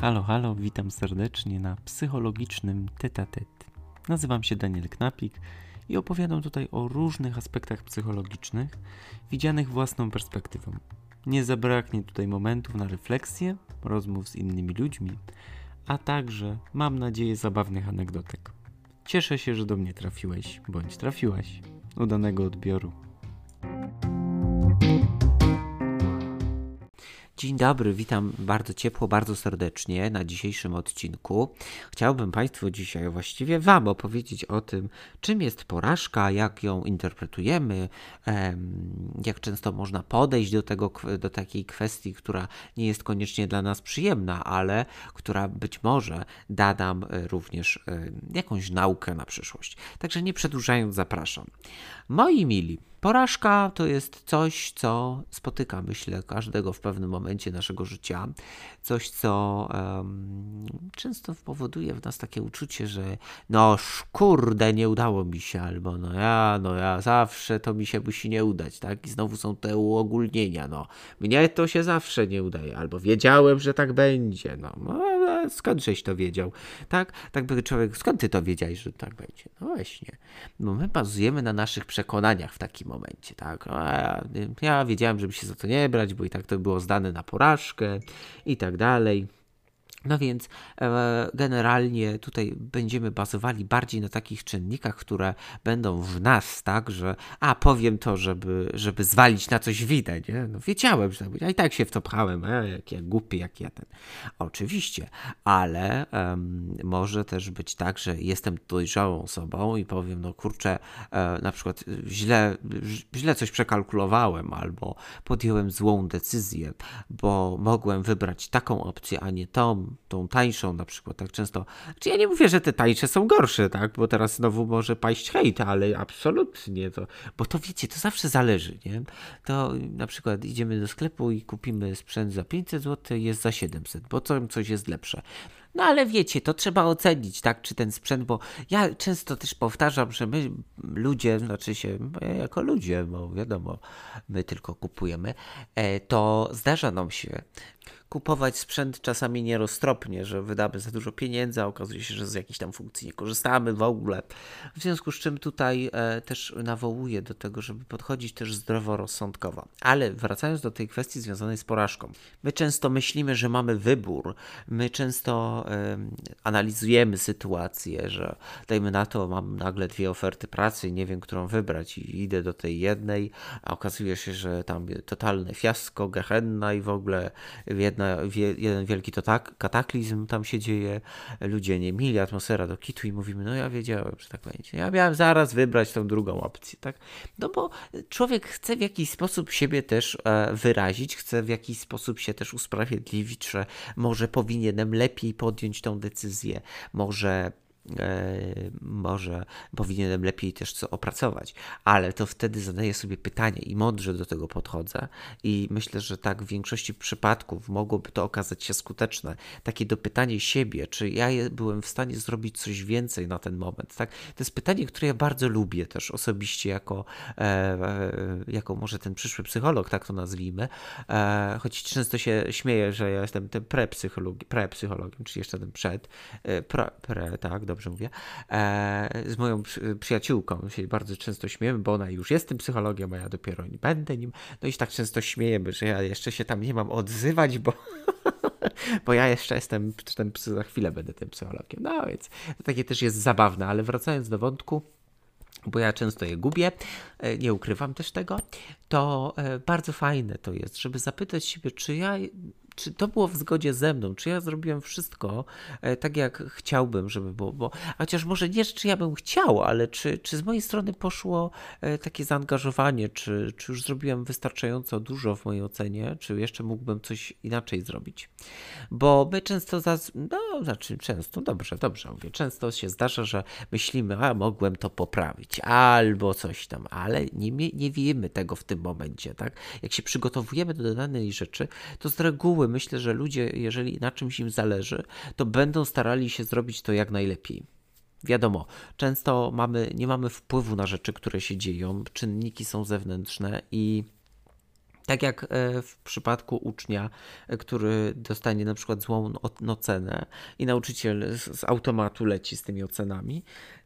[0.00, 3.48] Halo, halo, witam serdecznie na psychologicznym tetatet.
[4.08, 5.40] Nazywam się Daniel Knapik
[5.88, 8.70] i opowiadam tutaj o różnych aspektach psychologicznych,
[9.30, 10.72] widzianych własną perspektywą.
[11.26, 15.10] Nie zabraknie tutaj momentów na refleksję, rozmów z innymi ludźmi,
[15.86, 18.52] a także, mam nadzieję, zabawnych anegdotek.
[19.04, 21.62] Cieszę się, że do mnie trafiłeś, bądź trafiłaś.
[21.96, 22.92] Udanego odbioru.
[27.38, 31.54] Dzień dobry, witam bardzo ciepło, bardzo serdecznie na dzisiejszym odcinku.
[31.92, 34.88] Chciałbym Państwu dzisiaj, właściwie Wam opowiedzieć o tym,
[35.20, 37.88] czym jest porażka, jak ją interpretujemy,
[39.26, 43.80] jak często można podejść do, tego, do takiej kwestii, która nie jest koniecznie dla nas
[43.82, 47.84] przyjemna, ale która być może da nam e, również
[48.34, 49.76] jakąś naukę na przyszłość.
[49.98, 51.46] Także nie przedłużając, zapraszam.
[52.08, 58.28] Moi mili, Porażka to jest coś, co spotyka, myślę, każdego w pewnym momencie naszego życia.
[58.82, 63.16] Coś, co um, często powoduje w nas takie uczucie, że
[63.50, 63.76] no
[64.12, 68.28] kurde, nie udało mi się, albo no ja, no ja, zawsze to mi się musi
[68.28, 69.06] nie udać, tak?
[69.06, 70.86] I znowu są te uogólnienia, no
[71.20, 75.17] mnie to się zawsze nie udaje, albo wiedziałem, że tak będzie, no, no
[75.48, 76.52] skąd żeś to wiedział,
[76.88, 77.12] tak?
[77.32, 79.44] Tak by człowiek, skąd ty to wiedziałeś, że tak będzie?
[79.60, 80.16] No właśnie,
[80.60, 83.66] no my bazujemy na naszych przekonaniach w takim momencie, tak?
[83.66, 84.24] Ja,
[84.62, 87.22] ja wiedziałem, żeby się za to nie brać, bo i tak to było zdane na
[87.22, 88.00] porażkę
[88.46, 89.37] i tak dalej.
[90.08, 90.48] No więc
[90.80, 97.16] e, generalnie tutaj będziemy bazowali bardziej na takich czynnikach, które będą w nas, tak, że
[97.40, 100.48] a powiem to, żeby, żeby zwalić na coś winę, nie?
[100.48, 103.60] No wiedziałem, że ja i tak się w to pchałem, e, jak ja głupi, jak
[103.60, 103.86] ja ten.
[104.38, 105.08] Oczywiście,
[105.44, 110.78] ale um, może też być tak, że jestem dojrzałą osobą i powiem, no kurczę,
[111.10, 112.56] e, na przykład źle,
[113.16, 116.72] źle coś przekalkulowałem albo podjąłem złą decyzję,
[117.10, 121.66] bo mogłem wybrać taką opcję, a nie tą, tą tańszą na przykład, tak często.
[121.84, 125.30] Znaczy ja nie mówię, że te tańsze są gorsze, tak, bo teraz znowu może paść
[125.30, 127.06] hejt, ale absolutnie to,
[127.38, 129.02] bo to wiecie, to zawsze zależy, nie?
[129.44, 134.08] To na przykład idziemy do sklepu i kupimy sprzęt za 500 zł, jest za 700,
[134.08, 135.22] bo coś jest lepsze.
[135.74, 138.38] No ale wiecie, to trzeba ocenić, tak, czy ten sprzęt, bo
[138.70, 140.50] ja często też powtarzam, że my
[140.82, 141.98] ludzie, znaczy się,
[142.38, 143.78] jako ludzie, bo wiadomo,
[144.28, 145.34] my tylko kupujemy,
[145.74, 147.42] e, to zdarza nam się
[148.08, 152.58] kupować sprzęt czasami nieroztropnie, że wydamy za dużo pieniędzy, a okazuje się, że z jakiejś
[152.58, 154.22] tam funkcji nie korzystamy w ogóle.
[154.76, 159.68] W związku z czym tutaj e, też nawołuję do tego, żeby podchodzić też zdroworozsądkowo.
[159.80, 162.12] Ale wracając do tej kwestii związanej z porażką.
[162.42, 164.34] My często myślimy, że mamy wybór.
[164.68, 165.98] My często e,
[166.44, 168.36] analizujemy sytuację, że
[168.68, 172.42] dajmy na to, mam nagle dwie oferty pracy i nie wiem, którą wybrać i idę
[172.42, 173.30] do tej jednej,
[173.62, 177.30] a okazuje się, że tam totalne fiasko, gehenna i w ogóle
[177.66, 178.16] jedna jedna,
[178.58, 181.00] jeden wielki to tak, kataklizm tam się dzieje,
[181.40, 184.78] ludzie nie mili, atmosfera do kitu i mówimy, no ja wiedziałem, że tak będzie.
[184.78, 186.98] Ja miałem zaraz wybrać tą drugą opcję, tak?
[187.38, 187.70] No bo
[188.08, 192.54] człowiek chce w jakiś sposób siebie też e, wyrazić, chce w jakiś sposób się też
[192.54, 193.66] usprawiedliwić, że
[193.96, 196.60] może powinienem lepiej podjąć tą decyzję,
[196.92, 197.52] może
[198.80, 199.44] może
[199.76, 201.54] powinienem lepiej też co opracować,
[201.84, 205.08] ale to wtedy zadaję sobie pytanie i mądrze do tego podchodzę
[205.44, 209.36] i myślę, że tak w większości przypadków mogłoby to okazać się skuteczne.
[209.62, 214.10] Takie dopytanie siebie, czy ja byłem w stanie zrobić coś więcej na ten moment, tak?
[214.10, 217.04] To jest pytanie, które ja bardzo lubię też osobiście jako,
[217.38, 218.12] e, e
[218.48, 220.68] jako może ten przyszły psycholog, tak to nazwijmy,
[221.08, 226.08] e, choć często się śmieję, że ja jestem tym prepsychologiem, prepsychologiem, czy jeszcze ten przed,
[226.42, 228.10] e, pre, pre tak, dobrze dobrze mówię,
[228.50, 229.62] e, z moją
[230.00, 233.78] przyjaciółką się bardzo często śmiejemy, bo ona już jest tym psychologiem, a ja dopiero nie
[233.78, 234.32] będę nim.
[234.62, 237.72] No i tak często śmiejemy, że ja jeszcze się tam nie mam odzywać, bo,
[239.06, 241.82] bo ja jeszcze jestem, ten, za chwilę będę tym psychologiem.
[241.82, 244.82] No więc to takie też jest zabawne, ale wracając do wątku,
[245.66, 246.72] bo ja często je gubię,
[247.18, 248.40] e, nie ukrywam też tego,
[248.88, 252.18] to e, bardzo fajne to jest, żeby zapytać siebie, czy ja
[252.78, 255.44] czy to było w zgodzie ze mną, czy ja zrobiłem wszystko
[255.82, 259.88] e, tak, jak chciałbym, żeby było, bo chociaż może nie, czy ja bym chciał, ale
[259.88, 265.36] czy, czy z mojej strony poszło e, takie zaangażowanie, czy, czy już zrobiłem wystarczająco dużo
[265.36, 268.30] w mojej ocenie, czy jeszcze mógłbym coś inaczej zrobić.
[268.90, 270.12] Bo my często, zaz...
[270.14, 275.60] no znaczy często, dobrze, dobrze mówię, często się zdarza, że myślimy, a mogłem to poprawić,
[275.60, 279.52] albo coś tam, ale nie, nie wiemy tego w tym momencie, tak?
[279.82, 284.40] Jak się przygotowujemy do danej rzeczy, to z reguły myślę, że ludzie, jeżeli na czymś
[284.40, 285.02] im zależy,
[285.36, 287.62] to będą starali się zrobić to jak najlepiej.
[288.24, 288.66] Wiadomo,
[288.96, 294.04] często mamy, nie mamy wpływu na rzeczy, które się dzieją, czynniki są zewnętrzne i
[295.06, 297.10] Tak jak e, w przypadku ucznia,
[297.48, 299.32] e, który dostanie na przykład złą
[299.66, 300.26] ocenę
[300.58, 303.44] i nauczyciel z automatu leci z tymi ocenami,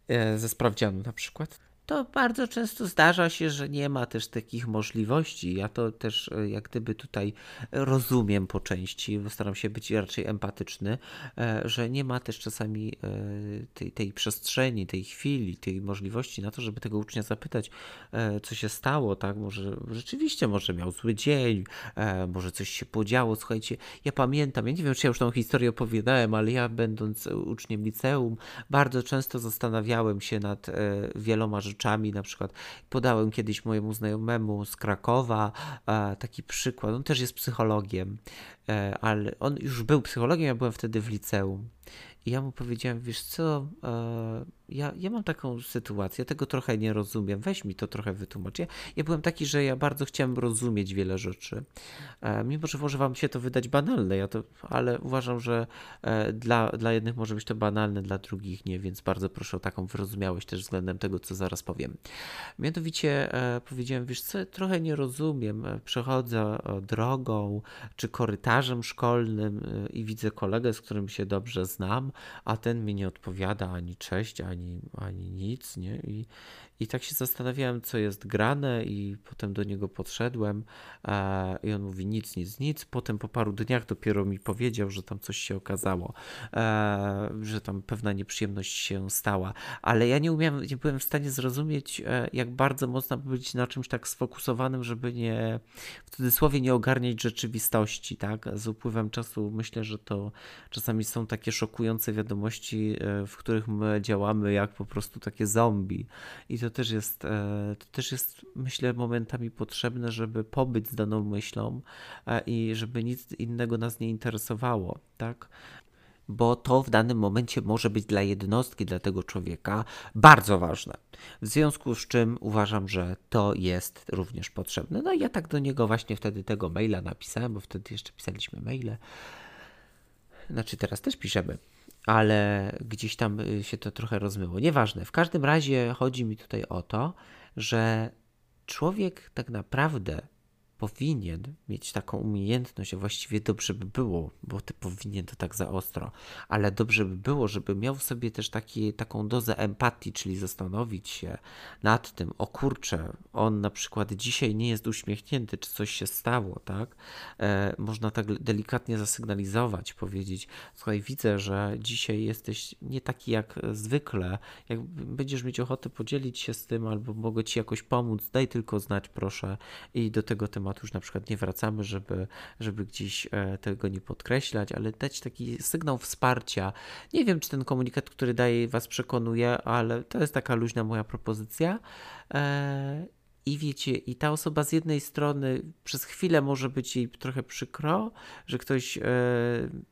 [0.08, 4.66] e, ze sprawdzianu na przykład to bardzo często zdarza się, że nie ma też takich
[4.66, 5.54] możliwości.
[5.54, 7.32] Ja to też e, jak gdyby tutaj
[7.72, 10.98] rozumiem po części, staram się być raczej empatyczny,
[11.38, 13.08] e, że nie ma też czasami e,
[13.74, 17.70] tej, tej przestrzeni, tej chwili, tej możliwości na to, żeby tego ucznia zapytać,
[18.42, 19.36] co się stało, tak?
[19.36, 21.64] Może rzeczywiście, może miał zły dzień,
[22.28, 23.36] może coś się podziało.
[23.36, 27.26] Słuchajcie, ja pamiętam, ja nie wiem, czy ja już tą historię opowiadałem, ale ja będąc
[27.26, 28.36] uczniem liceum,
[28.70, 30.66] bardzo często zastanawiałem się nad
[31.14, 32.12] wieloma rzeczami, rzeczami.
[32.12, 32.52] Na przykład
[32.90, 35.52] podałem kiedyś mojemu znajomemu z Krakowa
[35.86, 36.94] e, taki przykład.
[36.94, 38.18] On też jest psychologiem,
[38.68, 41.68] e, ale on już był psychologiem, ja byłem wtedy w liceum.
[42.26, 46.92] I ja mu powiedziałem, wiesz co, e, ja, ja mam taką sytuację, tego trochę nie
[46.92, 48.58] rozumiem, weź mi to trochę wytłumacz.
[48.58, 48.66] Ja,
[48.96, 51.64] ja byłem taki, że ja bardzo chciałem rozumieć wiele rzeczy,
[52.20, 55.66] e, mimo że może wam się to wydać banalne, ja to, ale uważam, że
[56.02, 59.60] e, dla, dla jednych może być to banalne, dla drugich nie, więc bardzo proszę o
[59.60, 61.96] taką wyrozumiałość też względem tego, co zaraz powiem.
[62.58, 67.62] Mianowicie e, powiedziałem, wiesz co, trochę nie rozumiem, e, przechodzę drogą
[67.96, 72.11] czy korytarzem szkolnym e, i widzę kolegę, z którym się dobrze znam,
[72.44, 75.96] a ten mi nie odpowiada ani cześć, ani ani, nic, nie?
[75.96, 76.26] I,
[76.82, 80.64] I tak się zastanawiałem, co jest grane, i potem do niego podszedłem
[81.04, 82.84] e, i on mówi nic, nic, nic.
[82.84, 86.14] Potem po paru dniach dopiero mi powiedział, że tam coś się okazało,
[86.52, 91.30] e, że tam pewna nieprzyjemność się stała, ale ja nie umiałem, nie byłem w stanie
[91.30, 95.60] zrozumieć, e, jak bardzo można być na czymś tak sfokusowanym, żeby nie,
[96.04, 98.48] w cudzysłowie, nie ogarniać rzeczywistości, tak?
[98.54, 100.32] Z upływem czasu myślę, że to
[100.70, 106.06] czasami są takie szokujące wiadomości, e, w których my działamy jak po prostu takie zombie.
[106.48, 111.24] I to też jest, e, to też jest myślę, momentami potrzebne, żeby pobyć z daną
[111.24, 111.80] myślą
[112.26, 115.48] e, i żeby nic innego nas nie interesowało, tak?
[116.28, 119.84] bo to w danym momencie może być dla jednostki, dla tego człowieka
[120.14, 120.94] bardzo ważne.
[121.42, 125.02] W związku z czym uważam, że to jest również potrzebne.
[125.02, 128.60] No i ja tak do niego właśnie wtedy tego maila napisałem, bo wtedy jeszcze pisaliśmy
[128.60, 128.96] maile.
[130.50, 131.58] Znaczy teraz też piszemy
[132.06, 134.60] ale gdzieś tam y, się to trochę rozmyło.
[134.60, 135.04] Nieważne.
[135.04, 137.14] W każdym razie chodzi mi tutaj o to,
[137.56, 138.10] że
[138.66, 140.22] człowiek tak naprawdę
[140.82, 145.68] powinien mieć taką umiejętność, a właściwie dobrze by było, bo ty powinien to tak za
[145.68, 146.12] ostro,
[146.48, 151.08] ale dobrze by było, żeby miał w sobie też taki, taką dozę empatii, czyli zastanowić
[151.08, 151.38] się
[151.82, 156.60] nad tym, o kurczę, on na przykład dzisiaj nie jest uśmiechnięty, czy coś się stało,
[156.64, 156.96] tak?
[157.40, 164.38] E, można tak delikatnie zasygnalizować, powiedzieć, słuchaj, widzę, że dzisiaj jesteś nie taki jak zwykle,
[164.68, 168.80] jak będziesz mieć ochotę podzielić się z tym, albo mogę ci jakoś pomóc, daj tylko
[168.80, 169.56] znać, proszę,
[169.94, 172.26] i do tego tematu tematu już na przykład nie wracamy, żeby,
[172.60, 176.72] żeby gdzieś e, tego nie podkreślać, ale dać taki sygnał wsparcia.
[177.12, 181.04] Nie wiem, czy ten komunikat, który daje, Was przekonuje, ale to jest taka luźna moja
[181.04, 181.78] propozycja.
[183.46, 188.10] I wiecie, i ta osoba z jednej strony przez chwilę może być jej trochę przykro,
[188.46, 189.02] że ktoś e,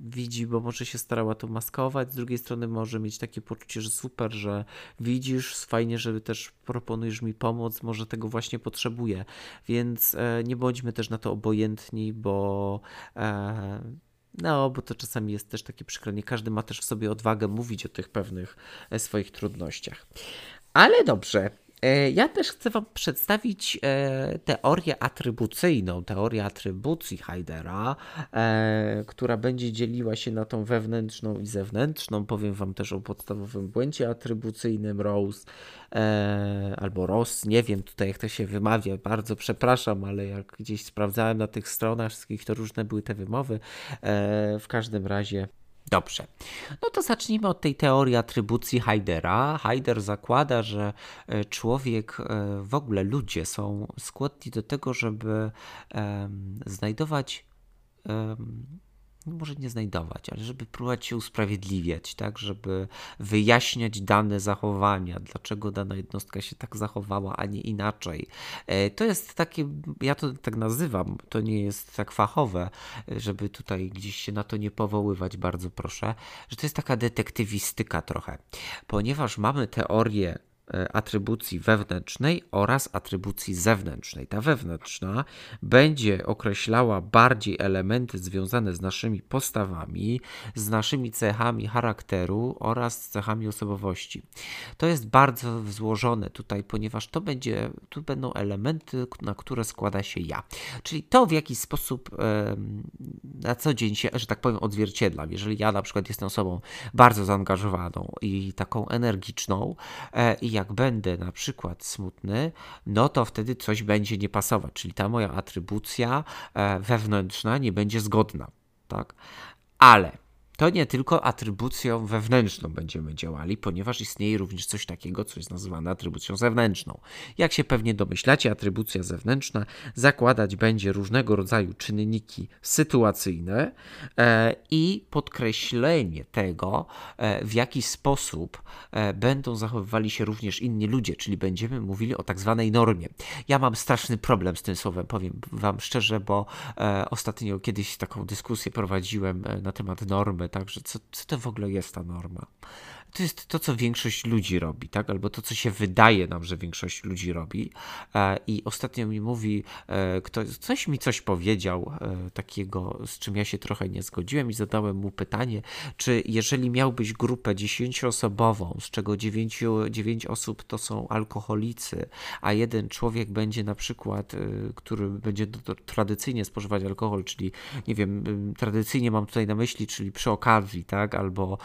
[0.01, 3.91] widzi, bo może się starała to maskować, z drugiej strony może mieć takie poczucie, że
[3.91, 4.65] super, że
[5.01, 9.25] widzisz, fajnie, że też proponujesz mi pomoc, może tego właśnie potrzebuję.
[9.69, 12.81] Więc e, nie bądźmy też na to obojętni, bo.
[13.17, 13.83] E,
[14.35, 16.13] no, bo to czasami jest też takie przykre.
[16.13, 18.57] Nie każdy ma też w sobie odwagę mówić o tych pewnych
[18.99, 20.07] swoich trudnościach.
[20.73, 21.51] Ale dobrze,
[22.13, 27.97] ja też chcę Wam przedstawić e, teorię atrybucyjną, teorię atrybucji Heidera,
[28.33, 32.27] e, która będzie dzieliła się na tą wewnętrzną i zewnętrzną.
[32.27, 35.47] Powiem Wam też o podstawowym błędzie atrybucyjnym Rose
[36.77, 41.39] albo Ross, nie wiem tutaj jak to się wymawia, bardzo przepraszam, ale jak gdzieś sprawdzałem
[41.39, 43.61] na tych stronach wszystkich, to różne były te wymowy.
[44.61, 45.49] W każdym razie
[45.91, 46.27] Dobrze.
[46.83, 49.59] No to zacznijmy od tej teorii atrybucji Heidera.
[49.59, 50.93] Heider zakłada, że
[51.27, 52.25] e, człowiek, e,
[52.63, 55.51] w ogóle ludzie są skłonni do tego, żeby
[56.67, 57.47] znajdować
[59.27, 65.97] może nie znajdować, ale żeby próbować się usprawiedliwiać, tak, żeby wyjaśniać dane zachowania, dlaczego dana
[65.97, 68.27] jednostka się tak zachowała, a nie inaczej.
[68.67, 69.69] E, to jest takie,
[70.01, 72.71] ja to tak nazywam, to nie jest tak fachowe,
[73.09, 76.15] żeby tutaj gdzieś się na to nie powoływać, bardzo proszę,
[76.49, 78.39] że to jest taka detektywistyka trochę,
[78.87, 80.50] ponieważ mamy teorię e,
[80.93, 84.27] atrybucji wewnętrznej oraz atrybucji zewnętrznej.
[84.27, 85.25] Ta wewnętrzna
[85.63, 90.21] będzie określała bardziej elementy związane z naszymi postawami,
[90.55, 94.23] z naszymi cechami charakteru oraz cechami osobowości.
[94.77, 100.21] To jest bardzo złożone tutaj, ponieważ to będzie, tu będą elementy, na które składa się
[100.21, 100.43] ja.
[100.83, 102.11] Czyli to, w jaki sposób
[103.45, 105.33] na co dzień się, że tak powiem, odzwierciedlam.
[105.33, 106.61] Jeżeli ja na przykład jestem osobą
[106.95, 109.75] bardzo zaangażowaną i taką energiczną,
[110.13, 112.53] e, i jak będę na przykład smutny,
[112.87, 116.25] no to wtedy coś będzie nie pasować, czyli ta moja atrybucja
[116.55, 118.51] e, wewnętrzna nie będzie zgodna.
[118.89, 119.15] Tak?
[119.79, 120.19] Ale
[120.61, 125.91] to nie tylko atrybucją wewnętrzną będziemy działali, ponieważ istnieje również coś takiego, co jest nazywane
[125.91, 127.01] atrybucją zewnętrzną.
[127.39, 133.73] Jak się pewnie domyślacie, atrybucja zewnętrzna zakładać będzie różnego rodzaju czynniki sytuacyjne
[134.19, 136.87] e, i podkreślenie tego,
[137.17, 142.23] e, w jaki sposób e, będą zachowywali się również inni ludzie, czyli będziemy mówili o
[142.23, 143.09] tak zwanej normie.
[143.49, 146.47] Ja mam straszny problem z tym słowem, powiem Wam szczerze, bo
[147.11, 151.95] ostatnio kiedyś taką dyskusję prowadziłem na temat normy Także co, co to w ogóle jest
[151.95, 152.47] ta norma?
[153.13, 155.11] To jest to, co większość ludzi robi, tak?
[155.11, 157.71] Albo to, co się wydaje nam, że większość ludzi robi.
[158.15, 163.37] E, I ostatnio mi mówi e, ktoś, coś mi coś powiedział e, takiego, z czym
[163.37, 165.63] ja się trochę nie zgodziłem i zadałem mu pytanie,
[165.97, 169.17] czy jeżeli miałbyś grupę dziesięcioosobową, z czego
[169.91, 172.09] dziewięć osób to są alkoholicy,
[172.41, 174.33] a jeden człowiek będzie na przykład,
[174.75, 175.47] który będzie
[175.87, 177.53] tradycyjnie spożywać alkohol, czyli
[177.89, 178.25] nie wiem,
[178.59, 181.15] tradycyjnie mam tutaj na myśli, czyli przy okazji, tak?
[181.15, 181.59] Albo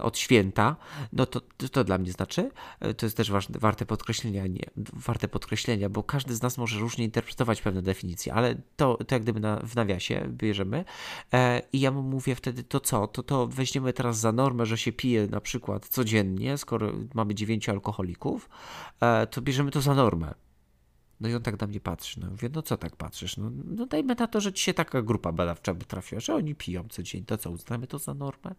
[0.00, 0.75] od święta,
[1.12, 1.40] no to,
[1.72, 6.02] to, dla mnie znaczy, e, to jest też ważne, warte podkreślenia, nie, warte podkreślenia, bo
[6.02, 9.74] każdy z nas może różnie interpretować pewne definicje, ale to, to jak gdyby na, w
[9.74, 10.84] nawiasie bierzemy
[11.32, 14.78] e, i ja mu mówię wtedy, to co, to, to weźmiemy teraz za normę, że
[14.78, 18.48] się pije na przykład codziennie, skoro mamy dziewięciu alkoholików,
[19.00, 20.34] e, to bierzemy to za normę.
[21.20, 22.20] No i on tak na mnie patrzy.
[22.20, 23.36] No mówię, no co tak patrzysz?
[23.36, 26.54] No, no dajmy na to, że ci się taka grupa badawcza by trafiła, że oni
[26.54, 27.24] piją co dzień.
[27.24, 28.54] To co, uznamy to za normę?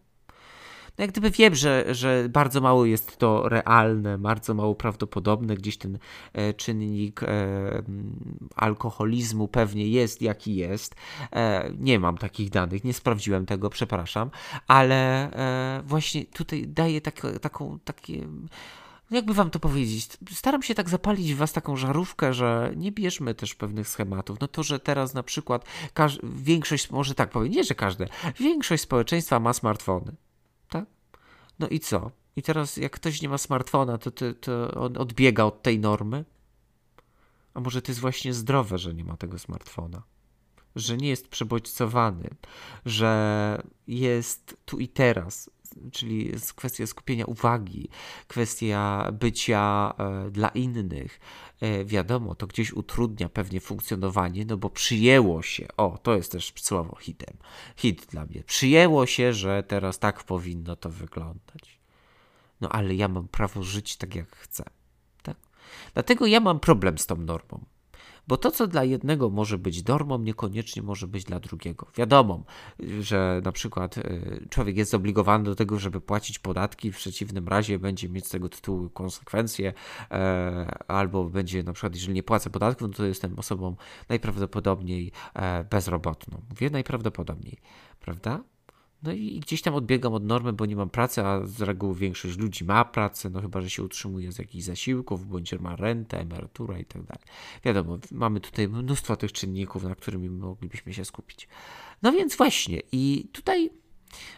[0.98, 5.76] No jak gdyby wiem, że, że bardzo mało jest to realne, bardzo mało prawdopodobne, gdzieś
[5.76, 5.98] ten
[6.32, 7.28] e, czynnik e,
[8.56, 10.94] alkoholizmu pewnie jest jaki jest.
[11.32, 14.30] E, nie mam takich danych, nie sprawdziłem tego, przepraszam,
[14.66, 15.30] ale
[15.84, 18.28] właśnie tutaj daję tak, taką, takie
[19.10, 23.34] jakby wam to powiedzieć, staram się tak zapalić w was taką żarówkę, że nie bierzmy
[23.34, 24.40] też pewnych schematów.
[24.40, 25.64] No to, że teraz na przykład
[26.22, 28.08] większość, może tak powiem, nie, że każde,
[28.40, 30.12] większość społeczeństwa ma smartfony.
[31.58, 32.10] No i co?
[32.36, 36.24] I teraz jak ktoś nie ma smartfona, to, to, to on odbiega od tej normy?
[37.54, 40.02] A może to jest właśnie zdrowe, że nie ma tego smartfona?
[40.76, 42.30] Że nie jest przebodźcowany,
[42.86, 45.50] że jest tu i teraz,
[45.92, 47.88] czyli kwestia skupienia uwagi,
[48.28, 51.20] kwestia bycia e, dla innych.
[51.60, 56.52] E, wiadomo, to gdzieś utrudnia pewnie funkcjonowanie, no bo przyjęło się, o, to jest też
[56.56, 57.36] słowo hitem,
[57.76, 61.78] hit dla mnie, przyjęło się, że teraz tak powinno to wyglądać.
[62.60, 64.64] No ale ja mam prawo żyć tak, jak chcę.
[65.22, 65.36] Tak?
[65.94, 67.64] Dlatego ja mam problem z tą normą.
[68.28, 71.86] Bo to, co dla jednego może być normą, niekoniecznie może być dla drugiego.
[71.96, 72.44] Wiadomo,
[73.00, 77.78] że na przykład y, człowiek jest zobligowany do tego, żeby płacić podatki, w przeciwnym razie
[77.78, 79.72] będzie mieć z tego tytułu konsekwencje,
[80.10, 83.76] e, albo będzie na przykład, jeżeli nie płacę podatków, no to jestem osobą
[84.08, 86.42] najprawdopodobniej e, bezrobotną.
[86.50, 87.58] Mówię najprawdopodobniej,
[88.00, 88.40] prawda?
[89.02, 92.38] No i gdzieś tam odbiegam od normy, bo nie mam pracy, a z reguły większość
[92.38, 96.80] ludzi ma pracę, no chyba, że się utrzymuje z jakichś zasiłków, bądź ma rentę, emeryturę
[96.80, 97.24] i tak dalej.
[97.64, 101.48] Wiadomo, mamy tutaj mnóstwo tych czynników, na którymi moglibyśmy się skupić.
[102.02, 103.70] No więc właśnie, i tutaj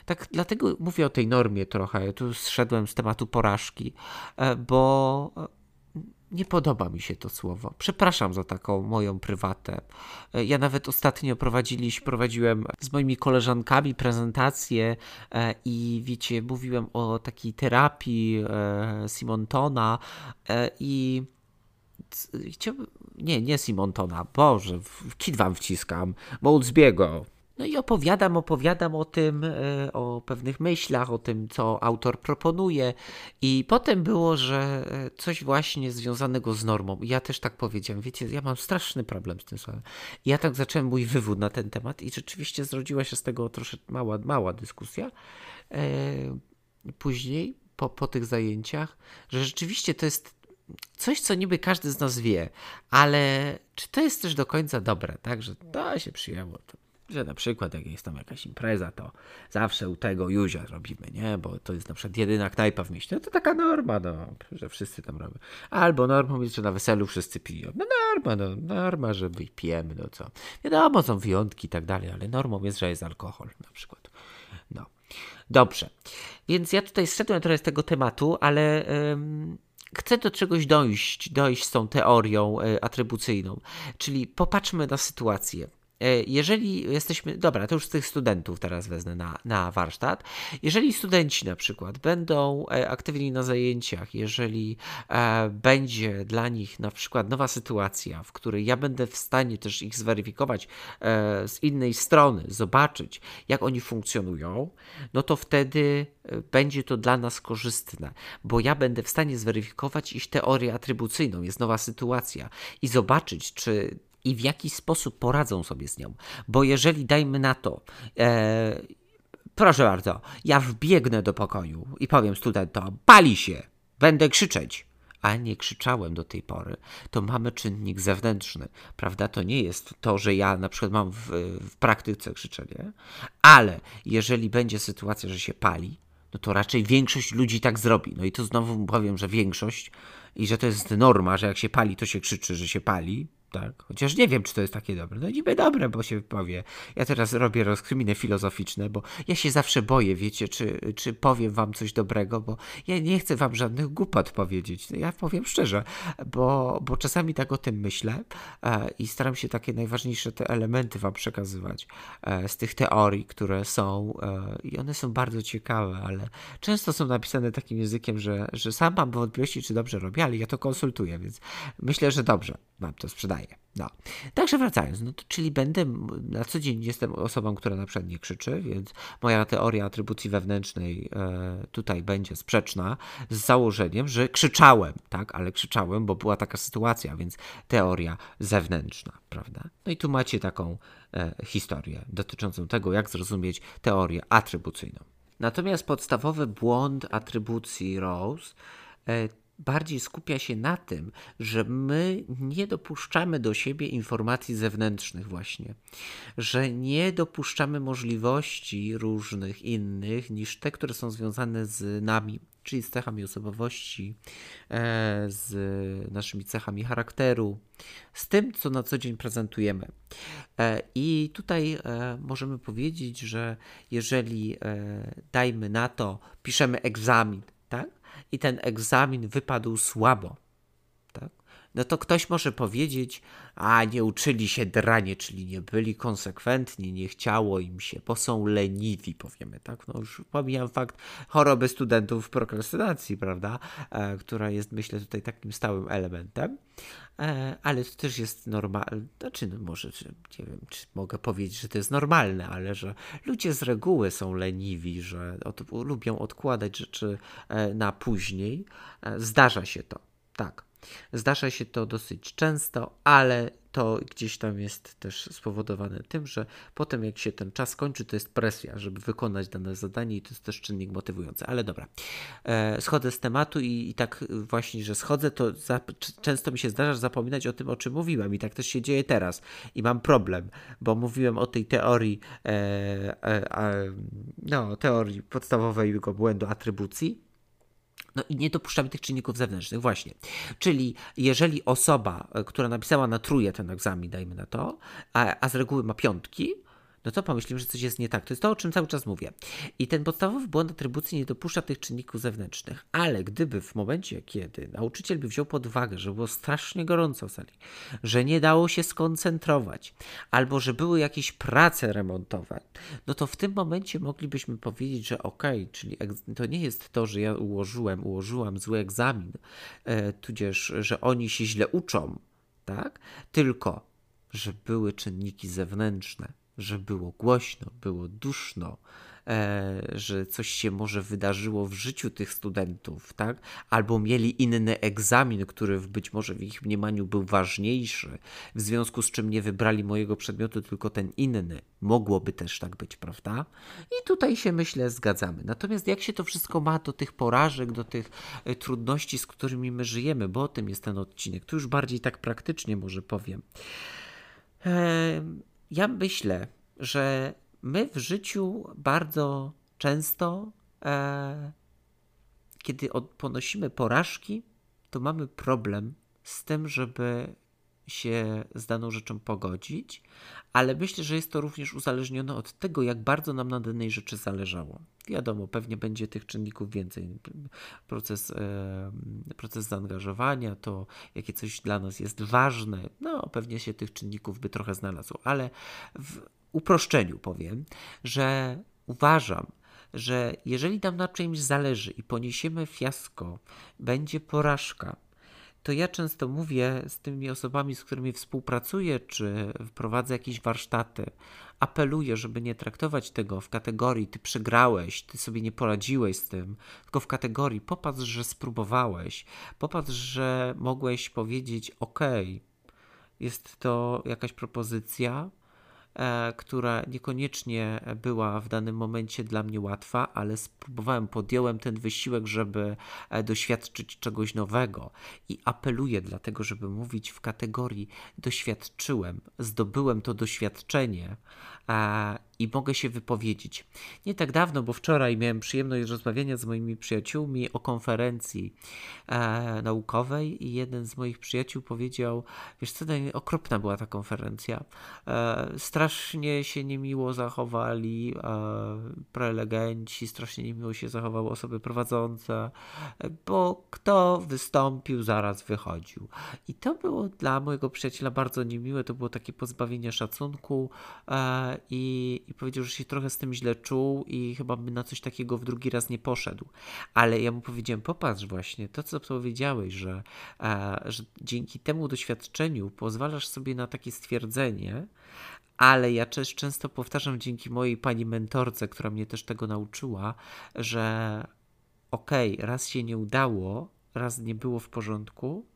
[0.04, 2.12] tak dlatego mówię o tej normie trochę.
[2.12, 3.92] Tu zszedłem z tematu porażki,
[4.36, 5.50] e, bo
[6.32, 7.74] nie podoba mi się to słowo.
[7.78, 9.80] Przepraszam za taką moją prywatę.
[10.34, 14.96] Ja nawet ostatnio prowadziliśmy, prowadziłem z moimi koleżankami prezentację
[15.32, 19.98] e, i wiecie, mówiłem o takiej terapii e, Simontona
[20.48, 21.22] e, i
[22.50, 24.78] chciałbym, nie, nie Simontona, Boże,
[25.18, 27.24] kit wam wciskam, Mouldsbiego.
[27.60, 32.94] No i opowiadam, opowiadam o tym, e, o pewnych myślach, o tym, co autor proponuje.
[33.42, 36.98] I potem było, że e, coś właśnie związanego z normą.
[37.02, 39.82] Ja też tak powiedziałem, wiecie, ja mam straszny problem z tym słowem.
[40.24, 43.48] I ja tak zacząłem mój wywód na ten temat i rzeczywiście zrodziła się z tego
[43.48, 45.10] troszeczkę mała, mała dyskusja.
[45.70, 45.82] E,
[46.98, 48.96] później, po, po tych zajęciach,
[49.28, 50.34] że rzeczywiście to jest
[50.96, 52.50] coś, co niby każdy z nas wie,
[52.90, 57.24] ale czy to jest też do końca dobre, tak, że to się przyjęło, to że
[57.24, 59.12] na przykład jak jest tam jakaś impreza, to
[59.50, 61.38] zawsze u tego Juzia robimy, nie?
[61.38, 63.16] Bo to jest na przykład jedyna knajpa w mieście.
[63.16, 65.38] No to taka norma, no, że wszyscy tam robią.
[65.70, 67.72] Albo normą jest, że na weselu wszyscy piją.
[67.74, 70.30] No norma, no, norma, że pijemy, no co.
[70.64, 74.10] Wiadomo, są wyjątki i tak dalej, ale normą jest, że jest alkohol na przykład.
[74.70, 74.86] No.
[75.50, 75.90] Dobrze.
[76.48, 78.86] Więc ja tutaj zszedłem trochę z tego tematu, ale...
[79.12, 79.58] Ym
[79.98, 83.60] chcę do czegoś dojść, dojść z tą teorią e, atrybucyjną.
[83.98, 85.68] Czyli popatrzmy na sytuację.
[86.00, 90.24] E, jeżeli jesteśmy, dobra, to już z tych studentów teraz wezmę na, na warsztat.
[90.62, 94.76] Jeżeli studenci na przykład będą e, aktywni na zajęciach, jeżeli
[95.08, 99.82] e, będzie dla nich na przykład nowa sytuacja, w której ja będę w stanie też
[99.82, 100.68] ich zweryfikować
[101.46, 104.70] z innej strony, zobaczyć, jak oni funkcjonują,
[105.14, 106.06] no to wtedy
[106.52, 108.12] będzie to dla nas korzystne,
[108.44, 112.50] bo ja będę w stanie zweryfikować ich teorię atrybucyjną, jest nowa sytuacja
[112.82, 116.14] i zobaczyć, czy i w jaki sposób poradzą sobie z nią.
[116.48, 117.80] Bo jeżeli dajmy na to,
[118.18, 118.80] e,
[119.54, 123.62] proszę bardzo, ja wbiegnę do pokoju i powiem studentom, pali się,
[123.98, 124.90] będę krzyczeć.
[125.22, 126.76] A nie krzyczałem do tej pory,
[127.10, 129.28] to mamy czynnik zewnętrzny, prawda?
[129.28, 132.92] To nie jest to, że ja na przykład mam w, w praktyce krzyczenie,
[133.42, 136.00] ale jeżeli będzie sytuacja, że się pali,
[136.34, 138.14] no to raczej większość ludzi tak zrobi.
[138.16, 139.90] No i tu znowu powiem, że większość
[140.36, 143.28] i że to jest norma, że jak się pali, to się krzyczy, że się pali,
[143.52, 143.82] tak?
[143.82, 145.18] Chociaż nie wiem, czy to jest takie dobre.
[145.18, 146.64] No niby dobre, bo się powie.
[146.96, 151.72] Ja teraz robię rozkminy filozoficzne, bo ja się zawsze boję, wiecie, czy, czy powiem wam
[151.72, 154.90] coś dobrego, bo ja nie chcę wam żadnych głupot powiedzieć.
[154.90, 155.84] No ja powiem szczerze,
[156.26, 158.24] bo, bo czasami tak o tym myślę
[158.62, 161.86] e, i staram się takie najważniejsze te elementy wam przekazywać
[162.22, 166.28] e, z tych teorii, które są e, i one są bardzo ciekawe, ale
[166.60, 170.46] często są napisane takim językiem, że, że sam mam wątpliwości, czy dobrze robię, ale ja
[170.46, 171.40] to konsultuję, więc
[171.82, 173.08] myślę, że dobrze wam to
[173.40, 173.60] sprzedaję.
[173.76, 173.86] No.
[174.34, 175.84] Także wracając, no to, czyli będę,
[176.28, 181.08] na co dzień jestem osobą, która na przykład nie krzyczy, więc moja teoria atrybucji wewnętrznej
[181.12, 182.96] e, tutaj będzie sprzeczna
[183.30, 187.36] z założeniem, że krzyczałem, tak, ale krzyczałem, bo była taka sytuacja, więc
[187.68, 189.68] teoria zewnętrzna, prawda?
[189.86, 190.78] No i tu macie taką
[191.14, 195.04] e, historię dotyczącą tego, jak zrozumieć teorię atrybucyjną.
[195.40, 198.54] Natomiast podstawowy błąd atrybucji Rose
[199.08, 199.28] e,
[199.60, 205.74] bardziej skupia się na tym, że my nie dopuszczamy do siebie informacji zewnętrznych, właśnie,
[206.38, 212.90] że nie dopuszczamy możliwości różnych innych niż te, które są związane z nami, czyli z
[212.90, 214.14] cechami osobowości,
[214.70, 217.58] e, z naszymi cechami charakteru,
[218.12, 219.88] z tym, co na co dzień prezentujemy.
[220.58, 223.56] E, I tutaj e, możemy powiedzieć, że
[223.90, 224.56] jeżeli
[225.32, 227.99] dajmy na to, piszemy egzamin, tak?
[228.32, 230.36] I ten egzamin wypadł słabo?
[231.74, 233.22] No to ktoś może powiedzieć,
[233.54, 238.46] a nie uczyli się dranie, czyli nie byli konsekwentni, nie chciało im się, bo są
[238.46, 239.88] leniwi, powiemy, tak?
[239.88, 240.96] No już pomijam fakt
[241.28, 243.58] choroby studentów prokrastynacji, prawda?
[243.90, 246.58] E, która jest, myślę, tutaj takim stałym elementem,
[247.18, 249.88] e, ale to też jest normalne, znaczy, no może,
[250.38, 252.94] nie wiem, czy mogę powiedzieć, że to jest normalne, ale że
[253.26, 258.64] ludzie z reguły są leniwi, że od, lubią odkładać rzeczy e, na później.
[259.02, 259.98] E, zdarza się to,
[260.36, 260.69] tak.
[261.12, 267.04] Zdarza się to dosyć często, ale to gdzieś tam jest też spowodowane tym, że potem
[267.04, 270.44] jak się ten czas kończy, to jest presja, żeby wykonać dane zadanie i to jest
[270.44, 271.46] też czynnik motywujący.
[271.46, 271.86] Ale dobra,
[272.44, 275.80] e, schodzę z tematu i, i, tak właśnie, że schodzę, to za,
[276.20, 279.04] często mi się zdarza zapominać o tym, o czym mówiłem i tak też się dzieje
[279.04, 279.42] teraz.
[279.74, 282.50] I mam problem, bo mówiłem o tej teorii, e,
[283.24, 283.92] e,
[284.42, 287.29] no, teorii podstawowego błędu atrybucji,
[288.16, 290.14] no i nie dopuszczamy tych czynników zewnętrznych, właśnie.
[290.58, 294.78] Czyli jeżeli osoba, e, która napisała na truje ten egzamin, dajmy na to,
[295.12, 296.54] a, a z reguły ma piątki,
[297.04, 298.24] no to pomyślimy, że coś jest nie tak.
[298.24, 299.32] To jest to, o czym cały czas mówię.
[299.78, 304.68] I ten podstawowy błąd atrybucji nie dopuszcza tych czynników zewnętrznych, ale gdyby w momencie, kiedy
[304.72, 307.52] nauczyciel by wziął pod uwagę, że było strasznie gorąco w sali,
[308.02, 309.94] że nie dało się skoncentrować,
[310.30, 312.60] albo że były jakieś prace remontowe,
[313.06, 315.96] no to w tym momencie moglibyśmy powiedzieć, że okay, czyli
[316.36, 319.32] to nie jest to, że ja ułożyłem, ułożyłam zły egzamin,
[319.84, 322.18] e, tudzież, że oni się źle uczą,
[322.64, 322.98] tak?
[323.32, 323.90] Tylko,
[324.32, 328.76] że były czynniki zewnętrzne że było głośno, było duszno,
[329.26, 333.40] e, że coś się może wydarzyło w życiu tych studentów, tak?
[333.70, 338.18] Albo mieli inny egzamin, który być może w ich mniemaniu był ważniejszy,
[338.54, 341.60] w związku z czym nie wybrali mojego przedmiotu, tylko ten inny.
[341.80, 343.46] Mogłoby też tak być, prawda?
[343.90, 345.42] I tutaj się myślę zgadzamy.
[345.44, 348.10] Natomiast jak się to wszystko ma do tych porażek, do tych
[348.44, 352.00] e, trudności, z którymi my żyjemy, bo o tym jest ten odcinek, tu już bardziej
[352.00, 353.42] tak praktycznie może powiem.
[354.66, 355.22] E,
[355.70, 360.52] ja myślę, że my w życiu bardzo często,
[360.84, 361.52] e,
[362.58, 364.42] kiedy od, ponosimy porażki,
[364.90, 367.34] to mamy problem z tym, żeby
[367.90, 370.02] się z daną rzeczą pogodzić,
[370.52, 374.16] ale myślę, że jest to również uzależnione od tego, jak bardzo nam na danej rzeczy
[374.16, 374.80] zależało.
[375.08, 377.18] Wiadomo, pewnie będzie tych czynników więcej.
[377.86, 378.32] Proces,
[379.36, 384.48] proces zaangażowania, to jakie coś dla nas jest ważne, no pewnie się tych czynników by
[384.48, 385.50] trochę znalazło, ale
[385.98, 386.20] w
[386.52, 387.64] uproszczeniu powiem,
[388.04, 389.46] że uważam,
[389.94, 393.38] że jeżeli nam na czymś zależy i poniesiemy fiasko,
[393.78, 394.96] będzie porażka,
[395.62, 401.06] to ja często mówię z tymi osobami, z którymi współpracuję, czy prowadzę jakieś warsztaty,
[401.60, 406.56] apeluję, żeby nie traktować tego w kategorii ty przegrałeś, ty sobie nie poradziłeś z tym,
[406.82, 409.24] tylko w kategorii popatrz, że spróbowałeś,
[409.58, 412.00] popatrz, że mogłeś powiedzieć ok,
[413.20, 415.30] jest to jakaś propozycja,
[416.36, 422.76] która niekoniecznie była w danym momencie dla mnie łatwa, ale spróbowałem, podjąłem ten wysiłek, żeby
[423.10, 424.90] e, doświadczyć czegoś nowego.
[425.28, 431.16] I apeluję dlatego, żeby mówić w kategorii doświadczyłem, zdobyłem to doświadczenie
[432.40, 433.66] i mogę się wypowiedzieć.
[434.06, 438.54] Nie tak dawno, bo wczoraj miałem przyjemność rozmawiania z moimi przyjaciółmi o konferencji
[439.06, 442.24] e, naukowej i jeden z moich przyjaciół powiedział,
[442.60, 444.64] wiesz co, okropna była ta konferencja.
[445.06, 448.30] E, strasznie się niemiło zachowali e,
[449.12, 452.50] prelegenci, strasznie niemiło się zachowały osoby prowadzące,
[453.26, 456.08] bo kto wystąpił, zaraz wychodził.
[456.48, 460.70] I to było dla mojego przyjaciela bardzo niemiłe, to było takie pozbawienie szacunku
[461.08, 464.84] e, i, i powiedział, że się trochę z tym źle czuł i chyba by na
[464.84, 466.48] coś takiego w drugi raz nie poszedł.
[466.94, 470.02] Ale ja mu powiedziałem, popatrz właśnie, to co powiedziałeś, że,
[470.40, 474.86] e, że dzięki temu doświadczeniu pozwalasz sobie na takie stwierdzenie,
[475.56, 480.14] ale ja też często powtarzam dzięki mojej pani mentorce, która mnie też tego nauczyła,
[480.54, 481.26] że
[481.90, 485.46] okej, okay, raz się nie udało, raz nie było w porządku,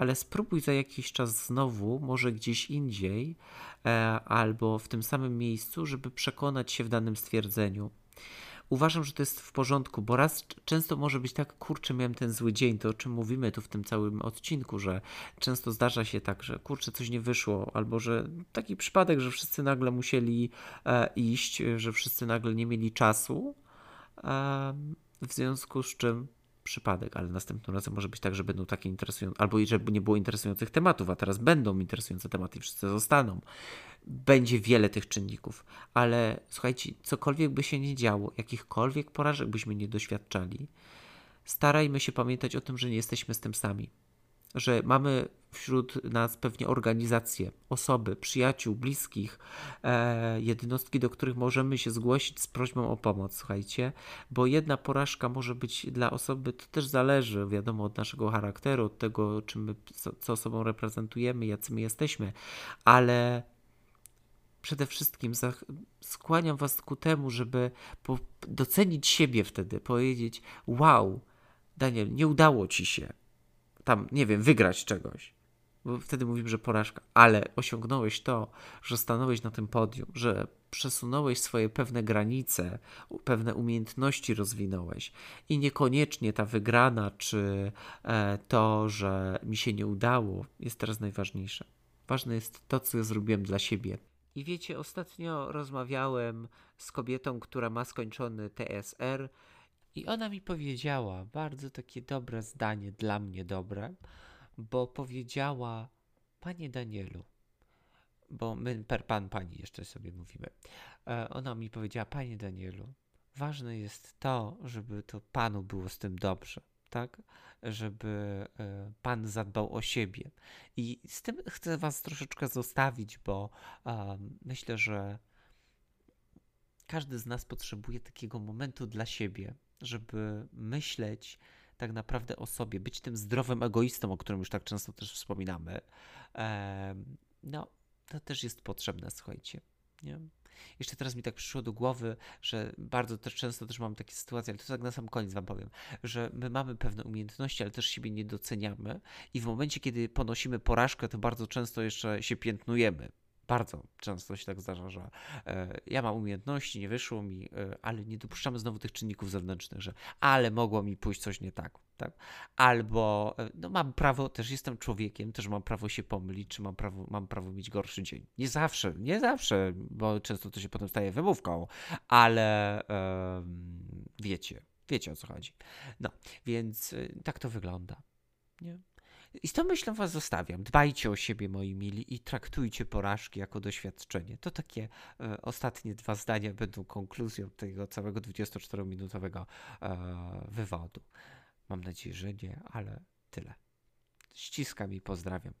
[0.00, 3.36] ale spróbuj za jakiś czas znowu, może gdzieś indziej,
[3.86, 7.90] e, albo w tym samym miejscu, żeby przekonać się w danym stwierdzeniu.
[8.68, 12.32] Uważam, że to jest w porządku, bo raz często może być tak, kurczę, miałem ten
[12.32, 15.00] zły dzień, to o czym mówimy tu w tym całym odcinku, że
[15.40, 19.62] często zdarza się tak, że kurczę, coś nie wyszło, albo że taki przypadek, że wszyscy
[19.62, 20.50] nagle musieli
[20.86, 23.54] e, iść, że wszyscy nagle nie mieli czasu,
[24.24, 24.74] e,
[25.22, 26.26] w związku z czym
[26.70, 30.16] przypadek, ale następnym razem może być tak, że będą takie interesujące, albo żeby nie było
[30.16, 33.40] interesujących tematów, a teraz będą interesujące tematy i wszyscy zostaną.
[34.06, 39.88] Będzie wiele tych czynników, ale słuchajcie, cokolwiek by się nie działo, jakichkolwiek porażek byśmy nie
[39.88, 40.66] doświadczali,
[41.44, 43.90] starajmy się pamiętać o tym, że nie jesteśmy z tym sami
[44.54, 49.38] że mamy wśród nas pewnie organizacje, osoby, przyjaciół, bliskich,
[49.84, 53.92] e, jednostki, do których możemy się zgłosić z prośbą o pomoc, słuchajcie,
[54.30, 58.98] bo jedna porażka może być dla osoby, to też zależy, wiadomo, od naszego charakteru, od
[58.98, 62.32] tego, czym my, co, co sobą reprezentujemy, jacy my jesteśmy,
[62.84, 63.42] ale
[64.62, 65.32] przede wszystkim
[66.00, 67.70] skłaniam Was ku temu, żeby
[68.48, 71.20] docenić siebie wtedy, powiedzieć: Wow,
[71.76, 73.12] Daniel, nie udało ci się
[73.84, 75.34] tam, nie wiem, wygrać czegoś.
[75.84, 78.50] Bo wtedy mówimy, że porażka, ale osiągnąłeś to,
[78.82, 82.78] że stanąłeś na tym podium, że przesunąłeś swoje pewne granice,
[83.24, 85.12] pewne umiejętności rozwinąłeś
[85.48, 91.64] i niekoniecznie ta wygrana, czy e, to, że mi się nie udało, jest teraz najważniejsze.
[92.08, 93.98] Ważne jest to, co ja zrobiłem dla siebie.
[94.34, 99.28] I wiecie, ostatnio rozmawiałem z kobietą, która ma skończony TSR
[99.94, 103.94] i ona mi powiedziała bardzo takie dobre zdanie, dla mnie dobre,
[104.58, 105.88] bo powiedziała:
[106.40, 107.24] Panie Danielu,
[108.30, 110.46] bo my per pan, pani jeszcze sobie mówimy.
[111.06, 112.92] E, ona mi powiedziała: Panie Danielu,
[113.36, 117.22] ważne jest to, żeby to panu było z tym dobrze, tak?
[117.62, 118.08] Żeby
[118.58, 120.30] e, pan zadbał o siebie.
[120.76, 123.50] I z tym chcę was troszeczkę zostawić, bo
[124.44, 125.18] myślę, że
[126.90, 131.38] każdy z nas potrzebuje takiego momentu dla siebie, żeby myśleć
[131.76, 135.80] tak naprawdę o sobie, być tym zdrowym egoistą, o którym już tak często też wspominamy,
[137.42, 137.70] no
[138.06, 139.60] to też jest potrzebne, słuchajcie.
[140.02, 140.18] Nie?
[140.78, 144.52] Jeszcze teraz mi tak przyszło do głowy, że bardzo też często też mam takie sytuacje,
[144.52, 145.70] ale to tak na sam koniec wam powiem,
[146.02, 149.00] że my mamy pewne umiejętności, ale też siebie nie doceniamy
[149.34, 153.12] i w momencie, kiedy ponosimy porażkę, to bardzo często jeszcze się piętnujemy
[153.50, 155.10] Bardzo często się tak zdarza, że
[155.46, 159.80] e, ja mam umiejętności, nie wyszło mi, e, ale nie dopuszczamy znowu tych czynników zewnętrznych,
[159.80, 162.12] że ale mogło mi pójść coś nie tak, tak?
[162.56, 166.76] Albo e, no mam prawo, też jestem człowiekiem, też mam prawo się pomylić, czy mam
[166.76, 168.26] prawo, mam prawo mieć gorszy dzień.
[168.38, 171.66] Nie zawsze, nie zawsze, bo często to się potem staje wymówką,
[172.08, 172.80] ale
[174.22, 175.52] wiecie, wiecie o co chodzi.
[176.00, 176.10] No,
[176.46, 178.02] więc tak to wygląda.
[178.60, 178.78] Nie?
[179.42, 180.62] I z tą myślą was zostawiam.
[180.62, 184.38] Dbajcie o siebie, moi mili, i traktujcie porażki jako doświadczenie.
[184.38, 184.88] To takie
[185.20, 189.46] e, ostatnie dwa zdania będą konkluzją tego całego 24-minutowego
[189.82, 189.96] e,
[190.48, 191.00] wywodu.
[191.68, 193.54] Mam nadzieję, że nie, ale tyle.
[194.34, 195.54] Ściskam i pozdrawiam.